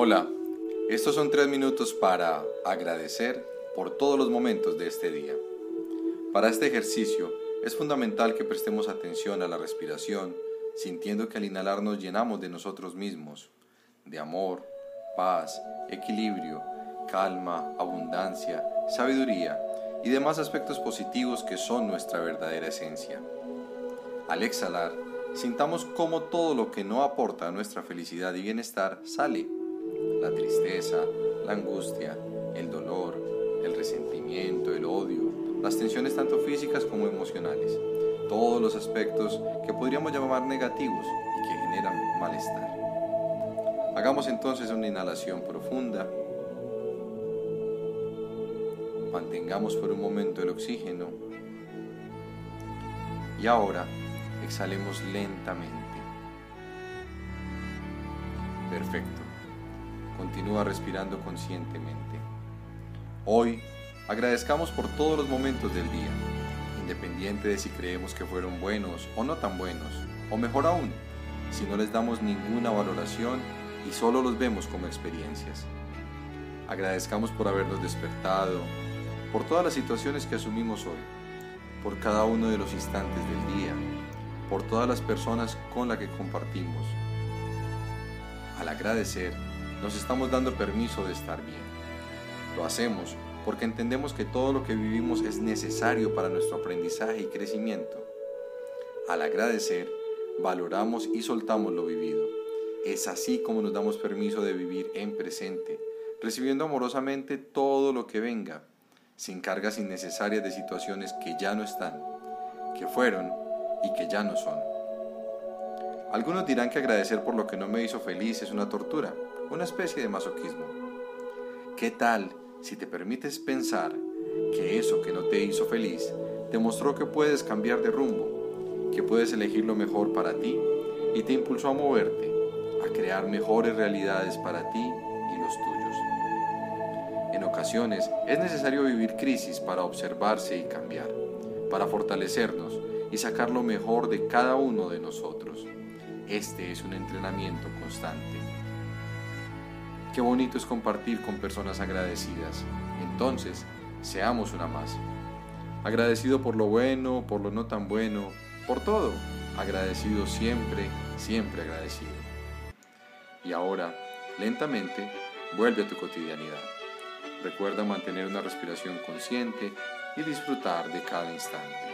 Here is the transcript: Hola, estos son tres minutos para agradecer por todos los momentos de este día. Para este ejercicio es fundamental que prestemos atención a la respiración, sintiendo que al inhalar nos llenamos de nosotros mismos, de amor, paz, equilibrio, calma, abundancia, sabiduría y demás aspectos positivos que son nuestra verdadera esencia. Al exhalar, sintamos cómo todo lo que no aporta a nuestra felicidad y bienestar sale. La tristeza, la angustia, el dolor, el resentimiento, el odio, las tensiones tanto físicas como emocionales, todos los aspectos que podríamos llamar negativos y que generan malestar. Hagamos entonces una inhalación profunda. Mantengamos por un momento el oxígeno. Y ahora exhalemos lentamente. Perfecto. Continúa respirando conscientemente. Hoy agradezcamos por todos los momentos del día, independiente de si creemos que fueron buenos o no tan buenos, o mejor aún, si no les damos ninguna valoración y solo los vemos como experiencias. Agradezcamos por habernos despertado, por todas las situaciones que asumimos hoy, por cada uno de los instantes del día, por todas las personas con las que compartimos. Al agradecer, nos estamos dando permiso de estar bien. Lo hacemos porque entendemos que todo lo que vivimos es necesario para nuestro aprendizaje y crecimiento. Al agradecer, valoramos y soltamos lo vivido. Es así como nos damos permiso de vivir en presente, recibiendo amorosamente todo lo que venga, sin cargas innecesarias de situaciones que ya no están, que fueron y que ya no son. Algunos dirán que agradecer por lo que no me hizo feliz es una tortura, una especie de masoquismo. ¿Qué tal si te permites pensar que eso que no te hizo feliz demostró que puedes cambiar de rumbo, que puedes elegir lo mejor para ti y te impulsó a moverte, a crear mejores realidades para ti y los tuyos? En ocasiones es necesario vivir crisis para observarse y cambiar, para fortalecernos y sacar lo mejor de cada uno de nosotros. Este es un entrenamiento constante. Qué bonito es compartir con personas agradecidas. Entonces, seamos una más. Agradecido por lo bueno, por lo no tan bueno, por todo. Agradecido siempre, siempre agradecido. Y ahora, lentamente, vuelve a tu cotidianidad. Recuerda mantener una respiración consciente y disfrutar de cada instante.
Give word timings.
Hola, 0.00 0.28
estos 0.88 1.16
son 1.16 1.28
tres 1.28 1.48
minutos 1.48 1.92
para 1.92 2.44
agradecer 2.64 3.44
por 3.74 3.90
todos 3.90 4.16
los 4.16 4.30
momentos 4.30 4.78
de 4.78 4.86
este 4.86 5.10
día. 5.10 5.34
Para 6.32 6.48
este 6.48 6.68
ejercicio 6.68 7.32
es 7.64 7.74
fundamental 7.74 8.36
que 8.36 8.44
prestemos 8.44 8.88
atención 8.88 9.42
a 9.42 9.48
la 9.48 9.58
respiración, 9.58 10.36
sintiendo 10.76 11.28
que 11.28 11.38
al 11.38 11.46
inhalar 11.46 11.82
nos 11.82 11.98
llenamos 11.98 12.40
de 12.40 12.48
nosotros 12.48 12.94
mismos, 12.94 13.50
de 14.04 14.20
amor, 14.20 14.64
paz, 15.16 15.60
equilibrio, 15.88 16.62
calma, 17.10 17.74
abundancia, 17.76 18.64
sabiduría 18.96 19.60
y 20.04 20.10
demás 20.10 20.38
aspectos 20.38 20.78
positivos 20.78 21.42
que 21.42 21.56
son 21.56 21.88
nuestra 21.88 22.20
verdadera 22.20 22.68
esencia. 22.68 23.20
Al 24.28 24.44
exhalar, 24.44 24.92
sintamos 25.34 25.84
cómo 25.84 26.22
todo 26.22 26.54
lo 26.54 26.70
que 26.70 26.84
no 26.84 27.02
aporta 27.02 27.48
a 27.48 27.50
nuestra 27.50 27.82
felicidad 27.82 28.32
y 28.34 28.42
bienestar 28.42 29.00
sale. 29.02 29.57
La 30.20 30.30
tristeza, 30.30 30.98
la 31.44 31.52
angustia, 31.52 32.16
el 32.54 32.70
dolor, 32.70 33.14
el 33.64 33.74
resentimiento, 33.74 34.74
el 34.74 34.84
odio, 34.84 35.30
las 35.62 35.76
tensiones 35.76 36.14
tanto 36.14 36.38
físicas 36.38 36.84
como 36.84 37.06
emocionales, 37.06 37.78
todos 38.28 38.60
los 38.60 38.74
aspectos 38.76 39.40
que 39.66 39.72
podríamos 39.72 40.12
llamar 40.12 40.42
negativos 40.42 41.06
y 41.06 41.48
que 41.48 41.54
generan 41.54 42.20
malestar. 42.20 42.78
Hagamos 43.96 44.28
entonces 44.28 44.70
una 44.70 44.86
inhalación 44.86 45.42
profunda. 45.42 46.06
Mantengamos 49.12 49.74
por 49.74 49.90
un 49.90 50.00
momento 50.00 50.40
el 50.40 50.50
oxígeno. 50.50 51.08
Y 53.42 53.46
ahora 53.48 53.86
exhalemos 54.44 55.02
lentamente. 55.12 55.74
Perfecto. 58.70 59.27
Continúa 60.18 60.64
respirando 60.64 61.20
conscientemente. 61.20 62.18
Hoy 63.24 63.62
agradezcamos 64.08 64.72
por 64.72 64.88
todos 64.88 65.16
los 65.16 65.28
momentos 65.28 65.72
del 65.72 65.88
día, 65.92 66.10
independiente 66.80 67.46
de 67.46 67.56
si 67.56 67.68
creemos 67.68 68.14
que 68.14 68.24
fueron 68.24 68.60
buenos 68.60 69.06
o 69.14 69.22
no 69.22 69.36
tan 69.36 69.56
buenos, 69.56 69.92
o 70.28 70.36
mejor 70.36 70.66
aún, 70.66 70.90
si 71.52 71.64
no 71.66 71.76
les 71.76 71.92
damos 71.92 72.20
ninguna 72.20 72.70
valoración 72.70 73.38
y 73.88 73.92
solo 73.92 74.20
los 74.20 74.36
vemos 74.36 74.66
como 74.66 74.88
experiencias. 74.88 75.64
Agradezcamos 76.68 77.30
por 77.30 77.46
habernos 77.46 77.80
despertado, 77.80 78.60
por 79.32 79.44
todas 79.44 79.64
las 79.64 79.74
situaciones 79.74 80.26
que 80.26 80.34
asumimos 80.34 80.84
hoy, 80.84 80.98
por 81.84 81.96
cada 82.00 82.24
uno 82.24 82.48
de 82.48 82.58
los 82.58 82.72
instantes 82.72 83.22
del 83.24 83.56
día, 83.56 83.72
por 84.50 84.64
todas 84.64 84.88
las 84.88 85.00
personas 85.00 85.56
con 85.72 85.86
las 85.86 85.98
que 85.98 86.08
compartimos. 86.08 86.84
Al 88.58 88.68
agradecer, 88.68 89.32
nos 89.82 89.96
estamos 89.96 90.30
dando 90.30 90.54
permiso 90.54 91.04
de 91.04 91.12
estar 91.12 91.44
bien. 91.44 91.60
Lo 92.56 92.64
hacemos 92.64 93.16
porque 93.44 93.64
entendemos 93.64 94.12
que 94.12 94.24
todo 94.24 94.52
lo 94.52 94.64
que 94.64 94.74
vivimos 94.74 95.22
es 95.22 95.38
necesario 95.38 96.14
para 96.14 96.28
nuestro 96.28 96.56
aprendizaje 96.56 97.22
y 97.22 97.26
crecimiento. 97.26 97.96
Al 99.08 99.22
agradecer, 99.22 99.90
valoramos 100.40 101.06
y 101.06 101.22
soltamos 101.22 101.72
lo 101.72 101.86
vivido. 101.86 102.26
Es 102.84 103.08
así 103.08 103.38
como 103.38 103.62
nos 103.62 103.72
damos 103.72 103.96
permiso 103.96 104.42
de 104.42 104.52
vivir 104.52 104.90
en 104.94 105.16
presente, 105.16 105.80
recibiendo 106.20 106.64
amorosamente 106.64 107.38
todo 107.38 107.92
lo 107.92 108.06
que 108.06 108.20
venga, 108.20 108.64
sin 109.16 109.40
cargas 109.40 109.78
innecesarias 109.78 110.44
de 110.44 110.50
situaciones 110.50 111.14
que 111.24 111.34
ya 111.40 111.54
no 111.54 111.64
están, 111.64 112.02
que 112.78 112.86
fueron 112.86 113.32
y 113.82 113.92
que 113.94 114.08
ya 114.10 114.22
no 114.24 114.36
son. 114.36 114.77
Algunos 116.10 116.46
dirán 116.46 116.70
que 116.70 116.78
agradecer 116.78 117.22
por 117.22 117.34
lo 117.34 117.46
que 117.46 117.58
no 117.58 117.68
me 117.68 117.82
hizo 117.82 118.00
feliz 118.00 118.40
es 118.40 118.50
una 118.50 118.70
tortura, 118.70 119.14
una 119.50 119.64
especie 119.64 120.02
de 120.02 120.08
masoquismo. 120.08 120.64
¿Qué 121.76 121.90
tal 121.90 122.30
si 122.62 122.76
te 122.76 122.86
permites 122.86 123.38
pensar 123.38 123.92
que 124.54 124.78
eso 124.78 125.02
que 125.02 125.12
no 125.12 125.24
te 125.24 125.44
hizo 125.44 125.66
feliz 125.66 126.10
demostró 126.50 126.94
que 126.94 127.04
puedes 127.04 127.42
cambiar 127.42 127.82
de 127.82 127.90
rumbo, 127.90 128.90
que 128.90 129.02
puedes 129.02 129.34
elegir 129.34 129.66
lo 129.66 129.74
mejor 129.74 130.14
para 130.14 130.32
ti 130.32 130.58
y 131.14 131.22
te 131.24 131.34
impulsó 131.34 131.68
a 131.68 131.74
moverte, 131.74 132.32
a 132.86 132.90
crear 132.90 133.28
mejores 133.28 133.76
realidades 133.76 134.38
para 134.38 134.62
ti 134.70 134.80
y 134.80 135.40
los 135.42 135.52
tuyos? 135.52 135.96
En 137.34 137.44
ocasiones 137.44 138.10
es 138.26 138.38
necesario 138.38 138.82
vivir 138.82 139.16
crisis 139.16 139.60
para 139.60 139.84
observarse 139.84 140.56
y 140.56 140.64
cambiar, 140.64 141.10
para 141.70 141.86
fortalecernos 141.86 142.78
y 143.10 143.18
sacar 143.18 143.50
lo 143.50 143.62
mejor 143.62 144.08
de 144.08 144.26
cada 144.26 144.54
uno 144.54 144.88
de 144.88 145.00
nosotros. 145.00 145.66
Este 146.28 146.70
es 146.70 146.82
un 146.82 146.92
entrenamiento 146.92 147.68
constante. 147.80 148.38
Qué 150.14 150.20
bonito 150.20 150.58
es 150.58 150.66
compartir 150.66 151.22
con 151.22 151.36
personas 151.36 151.80
agradecidas. 151.80 152.66
Entonces, 153.02 153.64
seamos 154.02 154.52
una 154.52 154.66
más. 154.66 154.94
Agradecido 155.84 156.42
por 156.42 156.54
lo 156.54 156.66
bueno, 156.66 157.24
por 157.26 157.40
lo 157.40 157.50
no 157.50 157.64
tan 157.64 157.88
bueno, 157.88 158.28
por 158.66 158.80
todo. 158.80 159.14
Agradecido 159.56 160.26
siempre, 160.26 160.90
siempre 161.16 161.62
agradecido. 161.62 162.12
Y 163.42 163.54
ahora, 163.54 163.94
lentamente, 164.38 165.10
vuelve 165.56 165.84
a 165.84 165.88
tu 165.88 165.96
cotidianidad. 165.96 166.60
Recuerda 167.42 167.84
mantener 167.84 168.26
una 168.26 168.42
respiración 168.42 168.98
consciente 169.06 169.72
y 170.14 170.22
disfrutar 170.22 170.92
de 170.92 171.02
cada 171.04 171.32
instante. 171.32 171.87